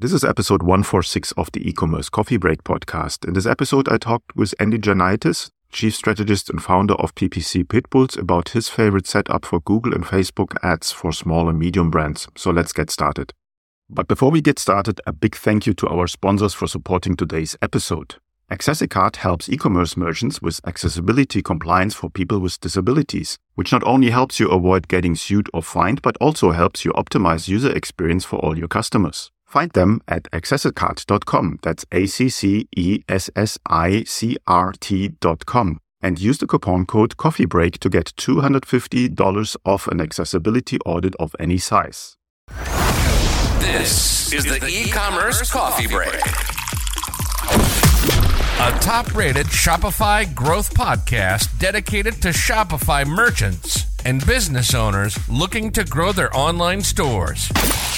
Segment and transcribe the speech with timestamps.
[0.00, 3.28] This is episode 146 of the e-commerce coffee break podcast.
[3.28, 8.16] In this episode, I talked with Andy Janaitis, chief strategist and founder of PPC Pitbulls
[8.16, 12.28] about his favorite setup for Google and Facebook ads for small and medium brands.
[12.34, 13.34] So let's get started.
[13.90, 17.54] But before we get started, a big thank you to our sponsors for supporting today's
[17.60, 18.14] episode.
[18.50, 24.40] AccessiCart helps e-commerce merchants with accessibility compliance for people with disabilities, which not only helps
[24.40, 28.56] you avoid getting sued or fined, but also helps you optimize user experience for all
[28.56, 29.30] your customers.
[29.50, 31.58] Find them at accessicart.com.
[31.62, 35.80] That's A C C E S S I C R T.com.
[36.00, 41.58] And use the coupon code COFFEEBREAK to get $250 off an accessibility audit of any
[41.58, 42.16] size.
[43.58, 46.14] This is the e-commerce coffee break.
[48.60, 56.12] A top-rated Shopify growth podcast dedicated to Shopify merchants and business owners looking to grow
[56.12, 57.50] their online stores.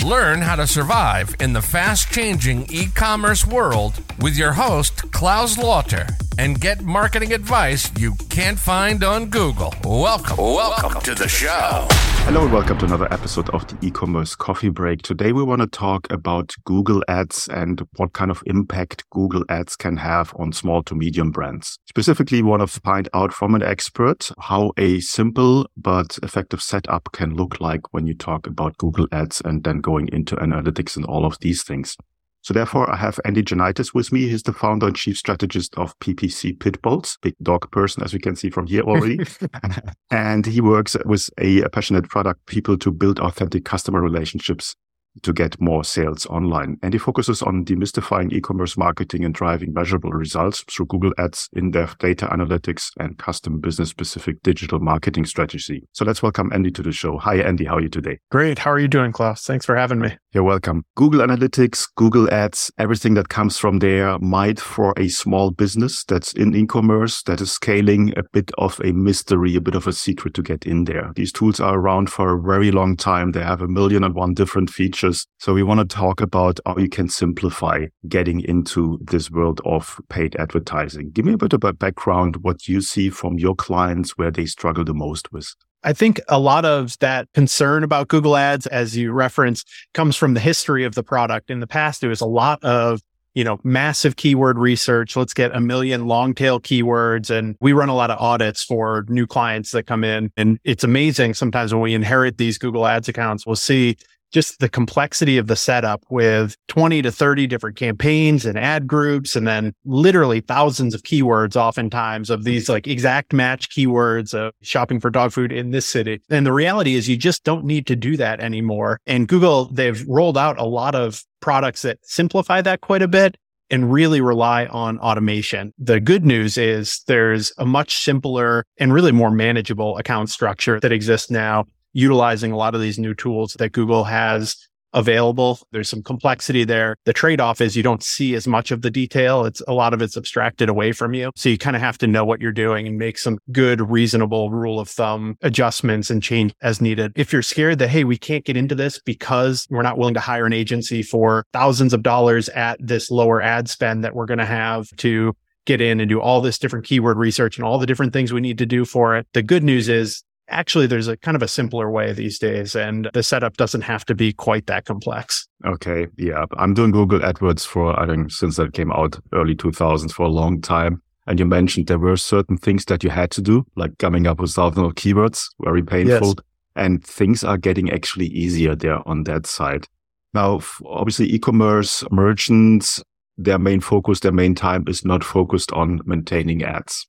[0.04, 5.58] Learn how to survive in the fast changing e commerce world with your host, Claus
[5.58, 6.06] Lauter,
[6.38, 9.74] and get marketing advice you can't find on Google.
[9.84, 11.86] Welcome, welcome to the show.
[12.24, 15.02] Hello, and welcome to another episode of the e commerce coffee break.
[15.02, 19.76] Today, we want to talk about Google Ads and what kind of impact Google Ads
[19.76, 21.78] can have on small to medium brands.
[21.88, 27.10] Specifically, we want to find out from an expert how a simple but effective setup
[27.12, 31.04] can look like when you talk about Google Ads and then going into analytics and
[31.06, 31.96] all of these things.
[32.42, 34.28] So therefore, I have Andy Janaitis with me.
[34.28, 38.34] He's the founder and chief strategist of PPC Pitbulls, big dog person, as we can
[38.34, 39.20] see from here already.
[40.10, 44.74] and he works with a passionate product people to build authentic customer relationships
[45.22, 46.78] to get more sales online.
[46.82, 51.98] And he focuses on demystifying e-commerce marketing and driving measurable results through Google Ads, in-depth
[51.98, 55.82] data analytics, and custom business-specific digital marketing strategy.
[55.92, 57.18] So let's welcome Andy to the show.
[57.18, 57.64] Hi, Andy.
[57.64, 58.18] How are you today?
[58.30, 58.58] Great.
[58.58, 59.42] How are you doing, Claus?
[59.42, 60.16] Thanks for having me.
[60.32, 60.84] You're welcome.
[60.94, 66.32] Google Analytics, Google Ads, everything that comes from there might for a small business that's
[66.32, 70.32] in e-commerce that is scaling a bit of a mystery, a bit of a secret
[70.34, 71.12] to get in there.
[71.16, 73.32] These tools are around for a very long time.
[73.32, 75.26] They have a million and one different features features.
[75.38, 80.00] So we want to talk about how you can simplify getting into this world of
[80.08, 81.10] paid advertising.
[81.10, 84.46] Give me a bit of a background, what you see from your clients where they
[84.46, 85.54] struggle the most with.
[85.84, 90.34] I think a lot of that concern about Google Ads, as you referenced, comes from
[90.34, 91.50] the history of the product.
[91.50, 93.00] In the past, it was a lot of
[93.34, 95.16] you know, massive keyword research.
[95.16, 97.30] Let's get a million long tail keywords.
[97.30, 100.30] And we run a lot of audits for new clients that come in.
[100.36, 103.96] And it's amazing sometimes when we inherit these Google ads accounts, we'll see
[104.32, 109.36] just the complexity of the setup with 20 to 30 different campaigns and ad groups,
[109.36, 114.98] and then literally thousands of keywords, oftentimes of these like exact match keywords of shopping
[114.98, 116.20] for dog food in this city.
[116.30, 118.98] And the reality is you just don't need to do that anymore.
[119.06, 123.36] And Google, they've rolled out a lot of products that simplify that quite a bit
[123.70, 125.72] and really rely on automation.
[125.78, 130.92] The good news is there's a much simpler and really more manageable account structure that
[130.92, 134.56] exists now utilizing a lot of these new tools that Google has
[134.92, 135.58] available.
[135.70, 136.96] There's some complexity there.
[137.04, 139.44] The trade off is you don't see as much of the detail.
[139.44, 141.30] It's a lot of it's abstracted away from you.
[141.34, 144.50] So you kind of have to know what you're doing and make some good, reasonable
[144.50, 147.12] rule of thumb adjustments and change as needed.
[147.16, 150.20] If you're scared that, Hey, we can't get into this because we're not willing to
[150.20, 154.38] hire an agency for thousands of dollars at this lower ad spend that we're going
[154.38, 157.86] to have to get in and do all this different keyword research and all the
[157.86, 159.26] different things we need to do for it.
[159.32, 163.10] The good news is actually there's a kind of a simpler way these days and
[163.14, 165.48] the setup doesn't have to be quite that complex.
[165.64, 170.12] Okay yeah i'm doing google adwords for i think since that came out early 2000s
[170.12, 171.02] for a long time.
[171.26, 174.40] And you mentioned there were certain things that you had to do like coming up
[174.40, 176.28] with thousands of keywords very painful.
[176.28, 176.34] Yes.
[176.74, 179.86] and things are getting actually easier there on that side.
[180.34, 183.02] Now obviously e-commerce merchants
[183.38, 187.06] their main focus their main time is not focused on maintaining ads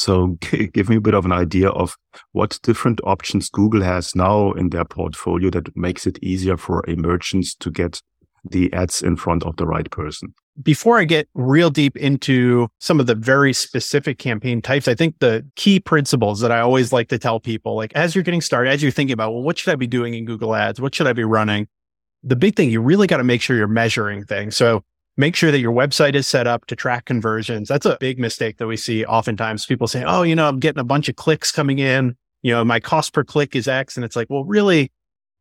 [0.00, 0.26] so
[0.72, 1.96] give me a bit of an idea of
[2.32, 6.96] what different options Google has now in their portfolio that makes it easier for a
[6.96, 8.00] merchant to get
[8.48, 10.32] the ads in front of the right person.
[10.62, 15.18] Before I get real deep into some of the very specific campaign types, I think
[15.18, 18.70] the key principles that I always like to tell people, like as you're getting started,
[18.70, 20.80] as you're thinking about, well, what should I be doing in Google ads?
[20.80, 21.68] What should I be running?
[22.22, 24.56] The big thing, you really got to make sure you're measuring things.
[24.56, 24.82] So
[25.16, 27.68] make sure that your website is set up to track conversions.
[27.68, 29.66] That's a big mistake that we see oftentimes.
[29.66, 32.16] People say, Oh, you know, I'm getting a bunch of clicks coming in.
[32.42, 33.96] You know, my cost per click is X.
[33.96, 34.90] And it's like, well, really,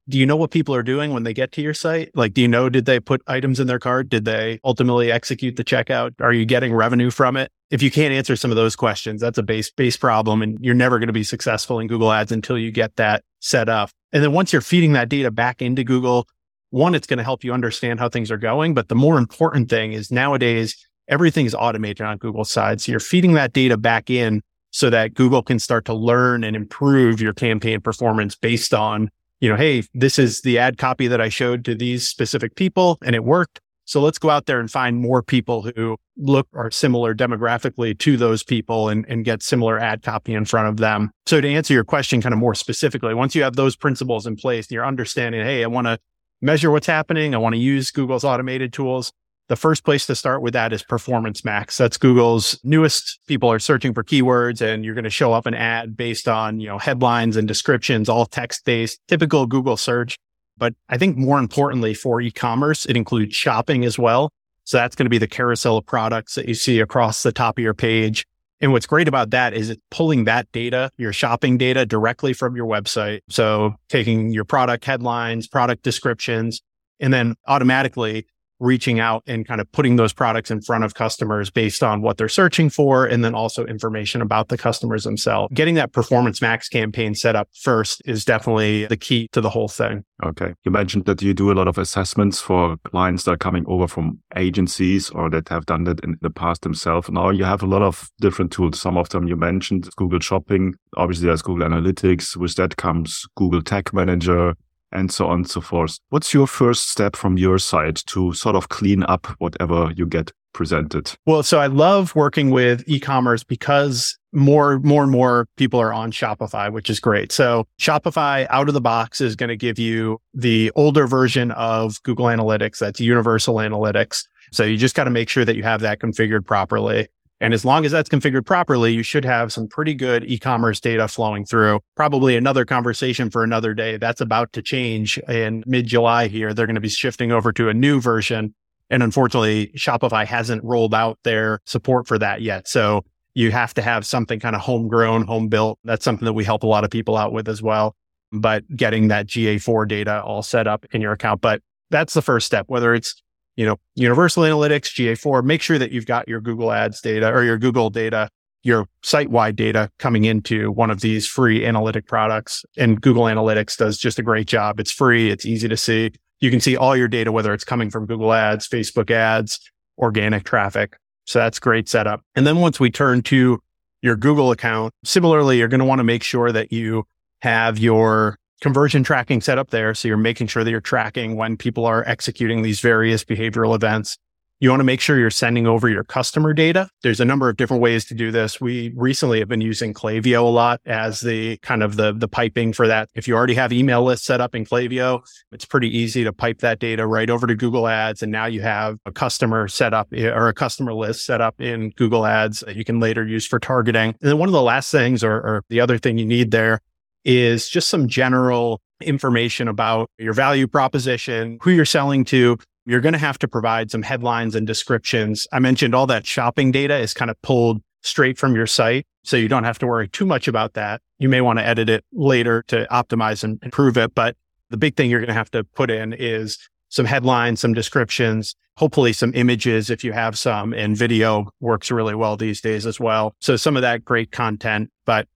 [0.10, 2.10] do you know what people are doing when they get to your site?
[2.16, 4.10] Like, do you know, did they put items in their cart?
[4.10, 6.14] Did they ultimately execute the checkout?
[6.20, 7.52] Are you getting revenue from it?
[7.70, 10.42] If you can't answer some of those questions, that's a base, base problem.
[10.42, 13.70] And you're never going to be successful in Google ads until you get that set
[13.70, 13.92] up.
[14.12, 16.28] And then once you're feeding that data back into Google,
[16.72, 18.74] one, it's going to help you understand how things are going.
[18.74, 20.76] But the more important thing is nowadays,
[21.08, 22.82] everything is automated on Google's side.
[22.82, 26.56] So you're feeding that data back in so that Google can start to learn and
[26.56, 31.20] improve your campaign performance based on, you know, hey, this is the ad copy that
[31.20, 33.60] I showed to these specific people and it worked.
[33.86, 38.18] So let's go out there and find more people who look are similar demographically to
[38.18, 41.10] those people and, and get similar ad copy in front of them.
[41.26, 44.36] So to answer your question kind of more specifically, once you have those principles in
[44.36, 45.98] place, and you're understanding, hey, I want to
[46.42, 47.34] measure what's happening.
[47.34, 49.12] I want to use Google's automated tools.
[49.48, 51.76] The first place to start with that is Performance Max.
[51.78, 53.20] That's Google's newest.
[53.28, 56.60] People are searching for keywords and you're going to show up an ad based on,
[56.60, 60.18] you know, headlines and descriptions, all text based, typical Google search.
[60.56, 64.30] But I think more importantly for e-commerce, it includes shopping as well.
[64.66, 67.58] So that's going to be the carousel of products that you see across the top
[67.58, 68.26] of your page.
[68.62, 72.56] And what's great about that is it's pulling that data, your shopping data directly from
[72.56, 73.22] your website.
[73.30, 76.62] So taking your product headlines, product descriptions,
[77.00, 78.26] and then automatically
[78.60, 82.18] reaching out and kind of putting those products in front of customers based on what
[82.18, 83.06] they're searching for.
[83.06, 85.54] And then also information about the customers themselves.
[85.54, 89.68] Getting that performance max campaign set up first is definitely the key to the whole
[89.68, 90.04] thing.
[90.24, 90.54] Okay.
[90.66, 93.88] You mentioned that you do a lot of assessments for clients that are coming over
[93.88, 97.10] from agencies or that have done that in the past themselves.
[97.10, 98.80] Now you have a lot of different tools.
[98.80, 100.76] Some of them you mentioned Google Shopping.
[100.98, 102.36] Obviously there's Google Analytics.
[102.36, 104.56] With that comes Google Tag Manager,
[104.92, 106.00] and so on and so forth.
[106.10, 110.32] What's your first step from your side to sort of clean up whatever you get
[110.54, 111.14] presented?
[111.26, 116.12] Well, so I love working with e-commerce because more, more and more people are on
[116.12, 117.32] Shopify, which is great.
[117.32, 122.02] So Shopify out of the box is going to give you the older version of
[122.04, 122.80] Google Analytics.
[122.80, 124.24] That's universal analytics.
[124.52, 127.08] So you just got to make sure that you have that configured properly.
[127.42, 131.08] And as long as that's configured properly, you should have some pretty good e-commerce data
[131.08, 131.80] flowing through.
[131.96, 133.98] Probably another conversation for another day.
[133.98, 136.54] That's about to change in mid July here.
[136.54, 138.54] They're going to be shifting over to a new version.
[138.90, 142.68] And unfortunately, Shopify hasn't rolled out their support for that yet.
[142.68, 143.06] So
[143.36, 145.80] you have to have something kind of homegrown, home built.
[145.84, 147.96] That's something that we help a lot of people out with as well.
[148.32, 151.42] But getting that GA4 data all set up in your account.
[151.42, 153.22] But that's the first step, whether it's
[153.60, 157.44] you know, Universal Analytics, GA4, make sure that you've got your Google Ads data or
[157.44, 158.30] your Google data,
[158.64, 162.64] your site wide data coming into one of these free analytic products.
[162.78, 164.80] And Google Analytics does just a great job.
[164.80, 165.30] It's free.
[165.30, 166.14] It's easy to see.
[166.40, 169.60] You can see all your data, whether it's coming from Google Ads, Facebook ads,
[169.98, 170.96] organic traffic.
[171.26, 172.22] So that's great setup.
[172.36, 173.60] And then once we turn to
[174.02, 177.04] your Google account, similarly, you're going to want to make sure that you
[177.42, 179.94] have your conversion tracking set up there.
[179.94, 184.18] So you're making sure that you're tracking when people are executing these various behavioral events.
[184.62, 186.90] You want to make sure you're sending over your customer data.
[187.02, 188.60] There's a number of different ways to do this.
[188.60, 192.74] We recently have been using Klaviyo a lot as the kind of the, the piping
[192.74, 193.08] for that.
[193.16, 195.22] If you already have email lists set up in Klaviyo,
[195.54, 198.22] it's pretty easy to pipe that data right over to Google Ads.
[198.22, 201.62] And now you have a customer set up eh, or a customer list set up
[201.62, 204.10] in Google Ads that you can later use for targeting.
[204.10, 206.82] And then one of the last things or, or the other thing you need there
[207.26, 212.58] is just some general information about your value proposition, who you're selling to.
[212.86, 215.48] You're going to have to provide some headlines and descriptions.
[215.52, 219.06] I mentioned all that shopping data is kind of pulled straight from your site.
[219.24, 221.02] So you don't have to worry too much about that.
[221.20, 224.16] You may want to edit it later to optimize and improve it.
[224.16, 224.36] But
[224.70, 226.58] the big thing you're going to have to put in is
[226.90, 232.16] some headlines, some descriptions, hopefully some images if you have some and video works really
[232.16, 233.36] well these days as well.
[233.42, 235.28] So some of that great content, but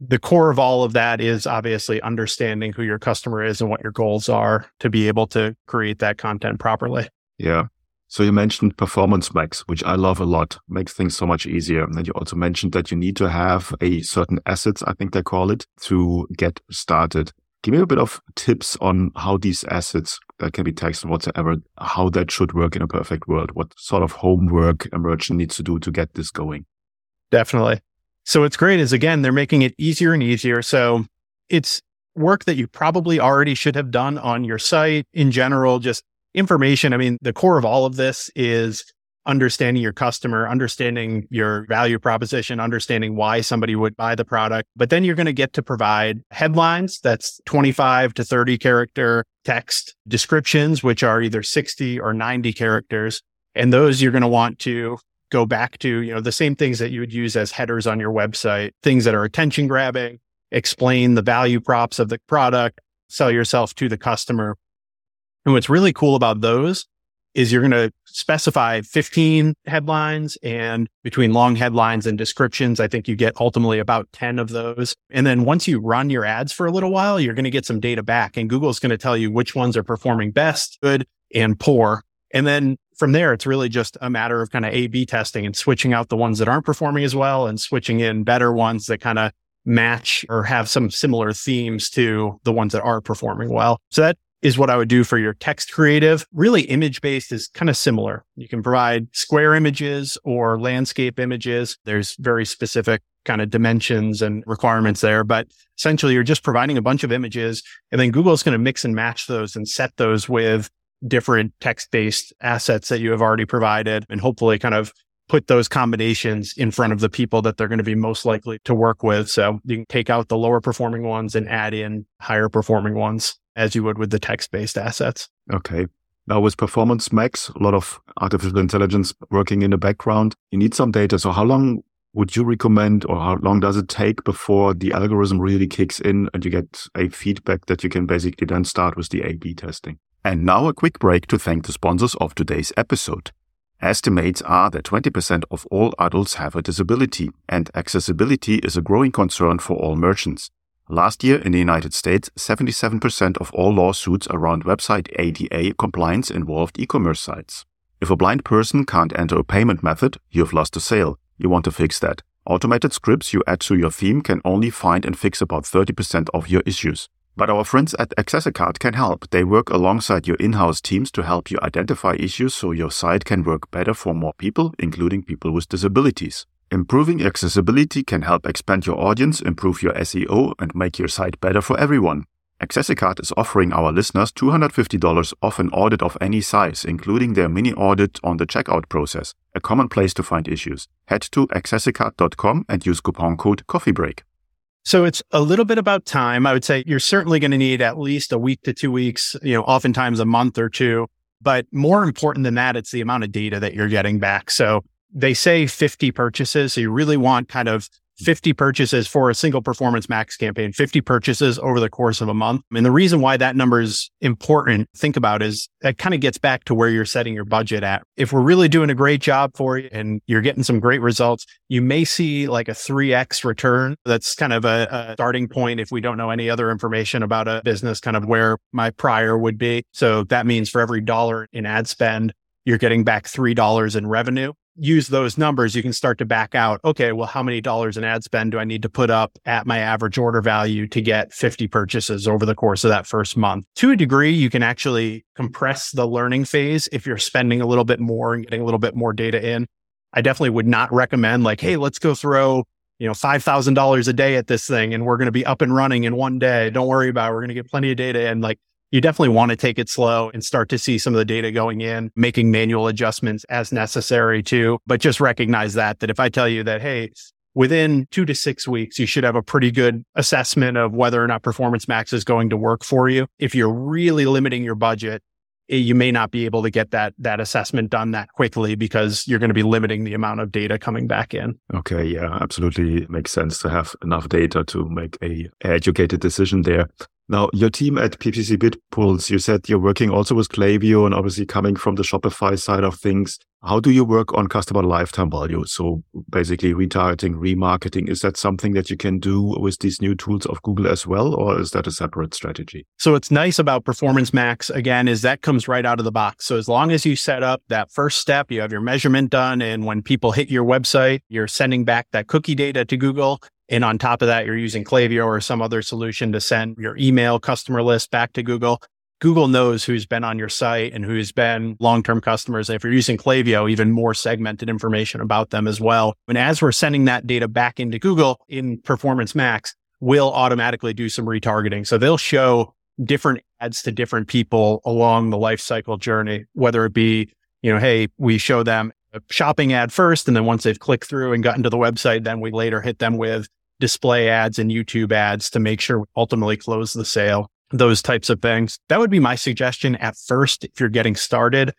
[0.00, 3.82] the core of all of that is obviously understanding who your customer is and what
[3.82, 7.08] your goals are to be able to create that content properly.
[7.38, 7.66] Yeah.
[8.08, 11.84] So you mentioned Performance Max, which I love a lot, makes things so much easier.
[11.84, 15.22] And you also mentioned that you need to have a certain assets, I think they
[15.22, 17.32] call it, to get started.
[17.62, 21.10] Give me a bit of tips on how these assets that can be text and
[21.10, 23.50] whatsoever, how that should work in a perfect world.
[23.52, 26.66] What sort of homework a merchant needs to do to get this going?
[27.30, 27.80] Definitely.
[28.24, 30.62] So what's great is again, they're making it easier and easier.
[30.62, 31.04] So
[31.48, 31.80] it's
[32.16, 36.02] work that you probably already should have done on your site in general, just
[36.34, 36.92] information.
[36.92, 38.84] I mean, the core of all of this is
[39.26, 44.68] understanding your customer, understanding your value proposition, understanding why somebody would buy the product.
[44.76, 49.94] But then you're going to get to provide headlines that's 25 to 30 character text
[50.06, 53.22] descriptions, which are either 60 or 90 characters.
[53.54, 54.98] And those you're going to want to
[55.30, 58.00] go back to, you know, the same things that you would use as headers on
[58.00, 63.30] your website, things that are attention grabbing, explain the value props of the product, sell
[63.30, 64.56] yourself to the customer.
[65.44, 66.86] And what's really cool about those
[67.34, 73.08] is you're going to specify 15 headlines and between long headlines and descriptions, I think
[73.08, 74.94] you get ultimately about 10 of those.
[75.10, 77.66] And then once you run your ads for a little while, you're going to get
[77.66, 81.06] some data back and Google's going to tell you which ones are performing best, good
[81.34, 82.02] and poor.
[82.30, 85.44] And then from there, it's really just a matter of kind of A B testing
[85.44, 88.86] and switching out the ones that aren't performing as well and switching in better ones
[88.86, 89.32] that kind of
[89.64, 93.80] match or have some similar themes to the ones that are performing well.
[93.90, 96.26] So that is what I would do for your text creative.
[96.34, 98.26] Really image based is kind of similar.
[98.36, 101.78] You can provide square images or landscape images.
[101.86, 105.48] There's very specific kind of dimensions and requirements there, but
[105.78, 108.84] essentially you're just providing a bunch of images and then Google is going to mix
[108.84, 110.68] and match those and set those with
[111.06, 114.92] different text based assets that you have already provided and hopefully kind of
[115.28, 118.58] put those combinations in front of the people that they're going to be most likely
[118.64, 119.28] to work with.
[119.28, 123.38] So you can take out the lower performing ones and add in higher performing ones
[123.56, 125.28] as you would with the text based assets.
[125.52, 125.86] Okay.
[126.26, 130.74] Now with Performance Max, a lot of artificial intelligence working in the background, you need
[130.74, 131.18] some data.
[131.18, 131.82] So how long
[132.14, 136.28] would you recommend or how long does it take before the algorithm really kicks in
[136.32, 139.98] and you get a feedback that you can basically then start with the A-B testing?
[140.26, 143.30] And now a quick break to thank the sponsors of today's episode.
[143.82, 149.12] Estimates are that 20% of all adults have a disability and accessibility is a growing
[149.12, 150.50] concern for all merchants.
[150.88, 156.80] Last year in the United States, 77% of all lawsuits around website ADA compliance involved
[156.80, 157.66] e-commerce sites.
[158.00, 161.18] If a blind person can't enter a payment method, you've lost a sale.
[161.36, 162.22] You want to fix that.
[162.46, 166.48] Automated scripts you add to your theme can only find and fix about 30% of
[166.48, 167.10] your issues.
[167.36, 169.28] But our friends at Accessicart can help.
[169.30, 173.42] They work alongside your in-house teams to help you identify issues so your site can
[173.42, 176.46] work better for more people, including people with disabilities.
[176.70, 181.60] Improving accessibility can help expand your audience, improve your SEO, and make your site better
[181.60, 182.24] for everyone.
[182.60, 187.72] Accessicart is offering our listeners $250 off an audit of any size, including their mini
[187.72, 190.86] audit on the checkout process, a common place to find issues.
[191.06, 194.20] Head to accessicart.com and use coupon code CoffeeBreak.
[194.84, 196.46] So it's a little bit about time.
[196.46, 199.34] I would say you're certainly going to need at least a week to two weeks,
[199.42, 201.06] you know, oftentimes a month or two.
[201.40, 204.50] But more important than that, it's the amount of data that you're getting back.
[204.50, 206.74] So they say 50 purchases.
[206.74, 211.00] So you really want kind of 50 purchases for a single performance max campaign, 50
[211.00, 212.62] purchases over the course of a month.
[212.74, 216.38] And the reason why that number is important, think about is that kind of gets
[216.38, 218.02] back to where you're setting your budget at.
[218.16, 221.46] If we're really doing a great job for you and you're getting some great results,
[221.68, 223.96] you may see like a 3x return.
[224.04, 227.48] That's kind of a, a starting point if we don't know any other information about
[227.48, 229.84] a business, kind of where my prior would be.
[229.92, 232.32] So that means for every dollar in ad spend,
[232.64, 236.80] you're getting back $3 in revenue use those numbers, you can start to back out,
[236.84, 239.66] okay, well, how many dollars in ad spend do I need to put up at
[239.66, 243.66] my average order value to get 50 purchases over the course of that first month?
[243.76, 247.84] To a degree, you can actually compress the learning phase if you're spending a little
[247.84, 249.66] bit more and getting a little bit more data in.
[250.12, 252.64] I definitely would not recommend like, hey, let's go throw
[252.98, 255.74] you know, $5,000 a day at this thing and we're going to be up and
[255.74, 256.70] running in one day.
[256.70, 257.34] Don't worry about it.
[257.34, 258.28] We're going to get plenty of data.
[258.28, 258.58] And like,
[258.94, 261.50] you definitely want to take it slow and start to see some of the data
[261.50, 264.78] going in, making manual adjustments as necessary too.
[264.86, 267.10] But just recognize that, that if I tell you that, hey,
[267.54, 271.26] within two to six weeks, you should have a pretty good assessment of whether or
[271.26, 273.26] not Performance Max is going to work for you.
[273.40, 275.24] If you're really limiting your budget,
[275.68, 279.26] eh, you may not be able to get that that assessment done that quickly because
[279.26, 281.58] you're going to be limiting the amount of data coming back in.
[281.74, 286.88] Okay, yeah, absolutely makes sense to have enough data to make a educated decision there.
[287.28, 291.46] Now, your team at PPC Pitbulls, you said you're working also with Klaviyo and obviously
[291.46, 293.38] coming from the Shopify side of things.
[293.62, 295.64] How do you work on customer lifetime value?
[295.64, 300.44] So basically retargeting, remarketing, is that something that you can do with these new tools
[300.44, 302.86] of Google as well, or is that a separate strategy?
[302.98, 306.44] So what's nice about Performance Max again is that comes right out of the box.
[306.44, 309.62] So as long as you set up that first step, you have your measurement done.
[309.62, 313.40] And when people hit your website, you're sending back that cookie data to Google.
[313.68, 316.96] And on top of that, you're using Klaviyo or some other solution to send your
[316.96, 318.80] email customer list back to Google.
[319.20, 322.68] Google knows who's been on your site and who's been long-term customers.
[322.68, 326.14] If you're using Klaviyo, even more segmented information about them as well.
[326.28, 331.08] And as we're sending that data back into Google in Performance Max, will automatically do
[331.08, 331.86] some retargeting.
[331.86, 336.92] So they'll show different ads to different people along the life cycle journey, whether it
[336.92, 338.92] be, you know, hey, we show them
[339.30, 340.28] shopping ad first.
[340.28, 342.98] And then once they've clicked through and gotten to the website, then we later hit
[342.98, 343.48] them with
[343.80, 348.30] display ads and YouTube ads to make sure we ultimately close the sale, those types
[348.30, 348.78] of things.
[348.88, 351.72] That would be my suggestion at first if you're getting started.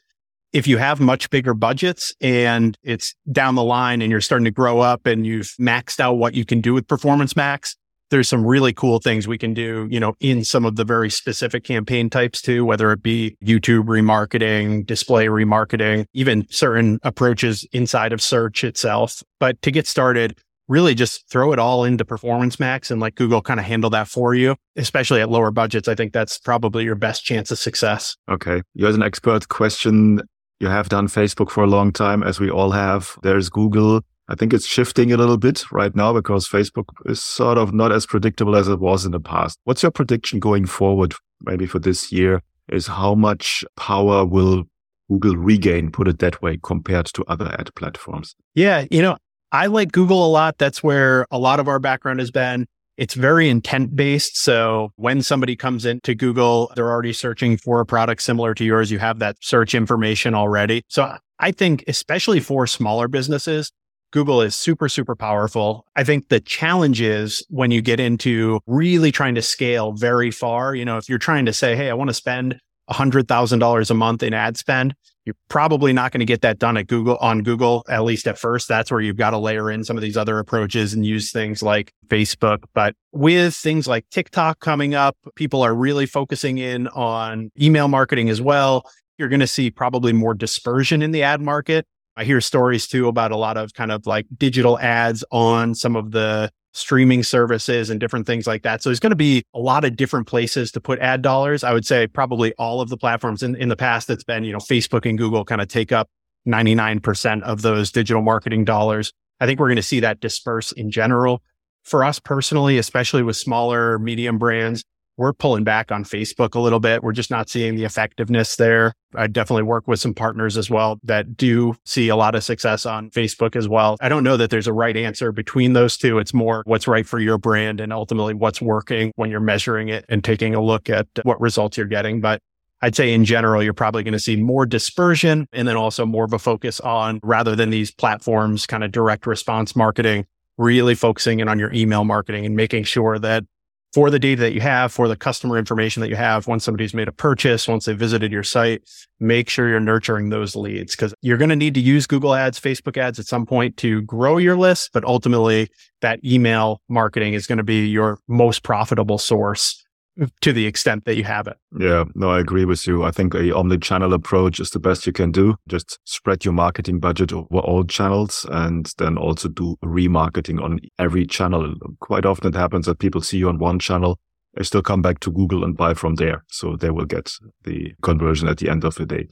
[0.54, 4.52] If you have much bigger budgets and it's down the line and you're starting to
[4.52, 7.76] grow up and you've maxed out what you can do with Performance Max,
[8.16, 11.10] there's some really cool things we can do, you know, in some of the very
[11.10, 18.14] specific campaign types too, whether it be YouTube remarketing, display remarketing, even certain approaches inside
[18.14, 19.22] of search itself.
[19.38, 23.42] But to get started, really just throw it all into performance max and let Google
[23.42, 25.90] kind of handle that for you, especially at lower budgets.
[25.90, 28.16] I think that's probably your best chance of success.
[28.32, 28.62] Okay.
[28.76, 30.22] You as an expert question,
[30.62, 33.18] you have done Facebook for a long time, as we all have.
[33.24, 34.04] There's Google.
[34.28, 37.92] I think it's shifting a little bit right now because Facebook is sort of not
[37.92, 39.60] as predictable as it was in the past.
[39.66, 44.64] What's your prediction going forward, maybe for this year, is how much power will
[45.10, 48.36] Google regain, put it that way, compared to other ad platforms?
[48.56, 48.86] Yeah.
[48.90, 49.18] You know,
[49.52, 50.58] I like Google a lot.
[50.58, 52.66] That's where a lot of our background has been.
[52.98, 54.38] It's very intent based.
[54.38, 58.90] So when somebody comes into Google, they're already searching for a product similar to yours.
[58.90, 60.84] You have that search information already.
[60.88, 63.72] So I think, especially for smaller businesses,
[64.16, 65.86] Google is super, super powerful.
[65.98, 70.74] I think the challenge is when you get into really trying to scale very far.
[70.74, 72.58] You know, if you're trying to say, Hey, I want to spend
[72.90, 74.96] $100,000 a month in ad spend,
[75.26, 78.38] you're probably not going to get that done at Google on Google, at least at
[78.38, 78.70] first.
[78.70, 81.62] That's where you've got to layer in some of these other approaches and use things
[81.62, 82.60] like Facebook.
[82.74, 88.30] But with things like TikTok coming up, people are really focusing in on email marketing
[88.30, 88.90] as well.
[89.18, 91.86] You're going to see probably more dispersion in the ad market.
[92.18, 95.96] I hear stories too about a lot of kind of like digital ads on some
[95.96, 98.84] of the streaming services and different things like that.
[98.84, 101.64] So there's going to be a lot of different places to put ad dollars.
[101.64, 104.52] I would say probably all of the platforms in, in the past, that's been, you
[104.52, 106.10] know, Facebook and Google kind of take up
[106.48, 109.14] 99% of those digital marketing dollars.
[109.40, 111.42] I think we're going to see that disperse in general.
[111.84, 114.84] For us personally, especially with smaller, medium brands,
[115.18, 117.04] we're pulling back on Facebook a little bit.
[117.04, 118.94] We're just not seeing the effectiveness there.
[119.16, 122.86] I definitely work with some partners as well that do see a lot of success
[122.86, 123.96] on Facebook as well.
[124.02, 126.20] I don't know that there's a right answer between those two.
[126.20, 130.06] It's more what's right for your brand and ultimately what's working when you're measuring it
[130.10, 132.20] and taking a look at what results you're getting.
[132.20, 132.42] But
[132.82, 136.26] I'd say in general, you're probably going to see more dispersion and then also more
[136.26, 141.40] of a focus on rather than these platforms kind of direct response marketing, really focusing
[141.40, 143.46] in on your email marketing and making sure that
[143.96, 146.94] for the data that you have, for the customer information that you have, once somebody's
[146.94, 148.82] made a purchase, once they visited your site,
[149.22, 152.60] make sure you're nurturing those leads because you're going to need to use Google ads,
[152.60, 154.90] Facebook ads at some point to grow your list.
[154.92, 155.70] But ultimately
[156.02, 159.82] that email marketing is going to be your most profitable source
[160.42, 161.58] to the extent that you have it.
[161.78, 163.04] Yeah, no, I agree with you.
[163.04, 165.56] I think a omni-channel approach is the best you can do.
[165.68, 171.26] Just spread your marketing budget over all channels and then also do remarketing on every
[171.26, 171.74] channel.
[172.00, 174.20] Quite often it happens that people see you on one channel,
[174.56, 176.44] they still come back to Google and buy from there.
[176.50, 177.32] So they will get
[177.64, 179.28] the conversion at the end of the day.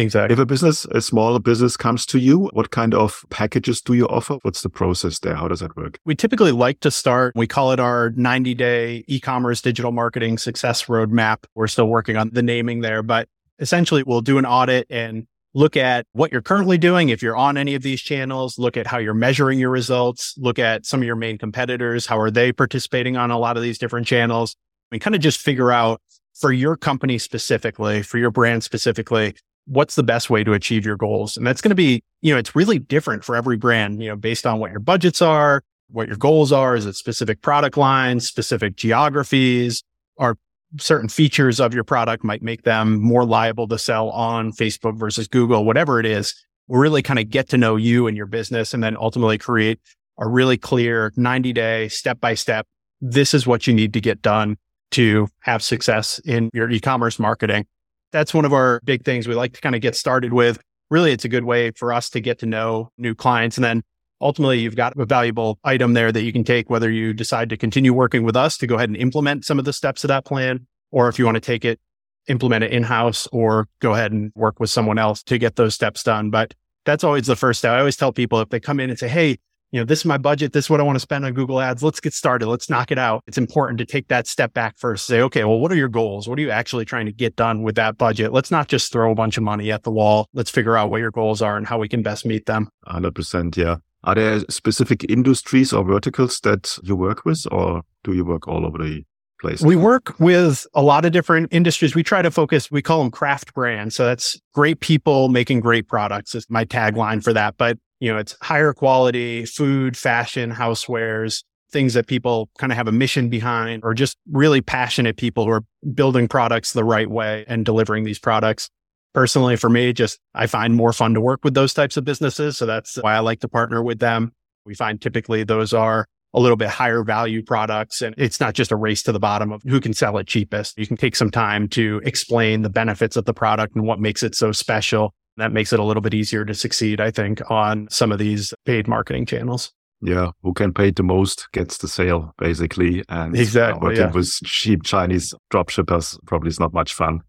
[0.00, 0.32] Exactly.
[0.32, 4.06] If a business, a small business comes to you, what kind of packages do you
[4.06, 4.38] offer?
[4.42, 5.34] What's the process there?
[5.34, 5.98] How does that work?
[6.04, 10.84] We typically like to start, we call it our 90 day e-commerce digital marketing success
[10.84, 11.44] roadmap.
[11.54, 15.76] We're still working on the naming there, but essentially we'll do an audit and look
[15.76, 17.08] at what you're currently doing.
[17.08, 20.58] If you're on any of these channels, look at how you're measuring your results, look
[20.58, 22.06] at some of your main competitors.
[22.06, 24.56] How are they participating on a lot of these different channels?
[24.90, 26.00] We kind of just figure out
[26.34, 29.34] for your company specifically, for your brand specifically,
[29.70, 31.36] what's the best way to achieve your goals?
[31.36, 34.16] And that's going to be, you know, it's really different for every brand, you know,
[34.16, 36.74] based on what your budgets are, what your goals are.
[36.74, 39.84] Is it specific product lines, specific geographies,
[40.16, 40.36] or
[40.78, 45.28] certain features of your product might make them more liable to sell on Facebook versus
[45.28, 46.34] Google, whatever it is.
[46.66, 49.80] We'll really kind of get to know you and your business and then ultimately create
[50.18, 52.66] a really clear 90 day step by step.
[53.00, 54.56] This is what you need to get done
[54.92, 57.66] to have success in your e-commerce marketing
[58.12, 60.58] that's one of our big things we like to kind of get started with.
[60.90, 63.56] Really, it's a good way for us to get to know new clients.
[63.56, 63.82] And then
[64.20, 67.56] ultimately, you've got a valuable item there that you can take, whether you decide to
[67.56, 70.24] continue working with us to go ahead and implement some of the steps of that
[70.24, 71.78] plan, or if you want to take it,
[72.26, 75.74] implement it in house, or go ahead and work with someone else to get those
[75.74, 76.30] steps done.
[76.30, 77.72] But that's always the first step.
[77.72, 79.38] I always tell people if they come in and say, Hey,
[79.72, 80.52] you know, this is my budget.
[80.52, 81.82] This is what I want to spend on Google ads.
[81.82, 82.48] Let's get started.
[82.48, 83.22] Let's knock it out.
[83.26, 85.06] It's important to take that step back first.
[85.06, 86.28] Say, okay, well, what are your goals?
[86.28, 88.32] What are you actually trying to get done with that budget?
[88.32, 90.28] Let's not just throw a bunch of money at the wall.
[90.32, 92.68] Let's figure out what your goals are and how we can best meet them.
[92.88, 93.56] 100%.
[93.56, 93.76] Yeah.
[94.02, 98.66] Are there specific industries or verticals that you work with or do you work all
[98.66, 99.04] over the
[99.40, 99.60] place?
[99.60, 101.94] We work with a lot of different industries.
[101.94, 103.94] We try to focus, we call them craft brands.
[103.94, 107.56] So that's great people making great products is my tagline for that.
[107.58, 112.88] But you know, it's higher quality food, fashion, housewares, things that people kind of have
[112.88, 117.44] a mission behind or just really passionate people who are building products the right way
[117.46, 118.68] and delivering these products.
[119.12, 122.56] Personally, for me, just I find more fun to work with those types of businesses.
[122.56, 124.32] So that's why I like to partner with them.
[124.64, 128.02] We find typically those are a little bit higher value products.
[128.02, 130.78] And it's not just a race to the bottom of who can sell it cheapest.
[130.78, 134.22] You can take some time to explain the benefits of the product and what makes
[134.22, 135.12] it so special.
[135.40, 138.54] That makes it a little bit easier to succeed, I think, on some of these
[138.66, 139.72] paid marketing channels.
[140.02, 143.02] Yeah, who can pay the most gets the sale, basically.
[143.08, 144.12] And exactly, working yeah.
[144.12, 147.20] with cheap Chinese dropshippers probably is not much fun.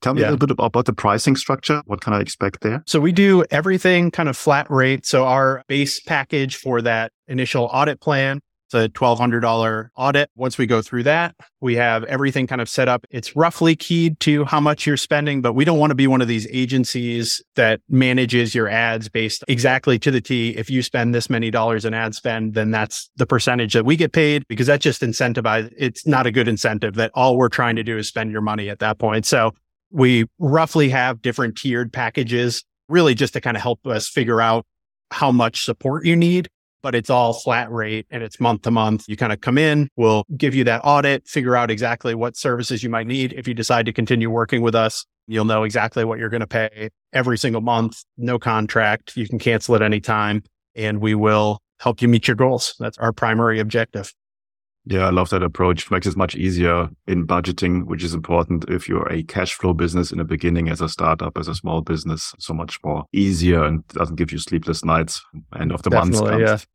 [0.00, 0.30] Tell me Yeah.
[0.30, 1.82] a little bit about the pricing structure.
[1.86, 2.82] What can I expect there?
[2.86, 5.04] So we do everything kind of flat rate.
[5.06, 8.40] So our base package for that initial audit plan,
[8.72, 10.30] it's a $1,200 audit.
[10.36, 13.04] Once we go through that, we have everything kind of set up.
[13.10, 16.20] It's roughly keyed to how much you're spending, but we don't want to be one
[16.20, 20.50] of these agencies that manages your ads based exactly to the T.
[20.50, 23.96] If you spend this many dollars in ad spend, then that's the percentage that we
[23.96, 25.72] get paid because that just incentivizes.
[25.76, 28.68] It's not a good incentive that all we're trying to do is spend your money
[28.68, 29.26] at that point.
[29.26, 29.52] So
[29.90, 34.64] we roughly have different tiered packages really just to kind of help us figure out
[35.10, 36.48] how much support you need.
[36.82, 39.04] But it's all flat rate and it's month to month.
[39.06, 42.82] You kind of come in, we'll give you that audit, figure out exactly what services
[42.82, 43.34] you might need.
[43.34, 46.46] If you decide to continue working with us, you'll know exactly what you're going to
[46.46, 48.02] pay every single month.
[48.16, 49.16] No contract.
[49.16, 50.42] You can cancel at any time
[50.74, 52.74] and we will help you meet your goals.
[52.78, 54.12] That's our primary objective.
[54.90, 55.84] Yeah, I love that approach.
[55.84, 59.72] It makes it much easier in budgeting, which is important if you're a cash flow
[59.72, 63.62] business in the beginning as a startup, as a small business, so much more easier
[63.62, 65.22] and doesn't give you sleepless nights.
[65.58, 66.66] End of the month comes.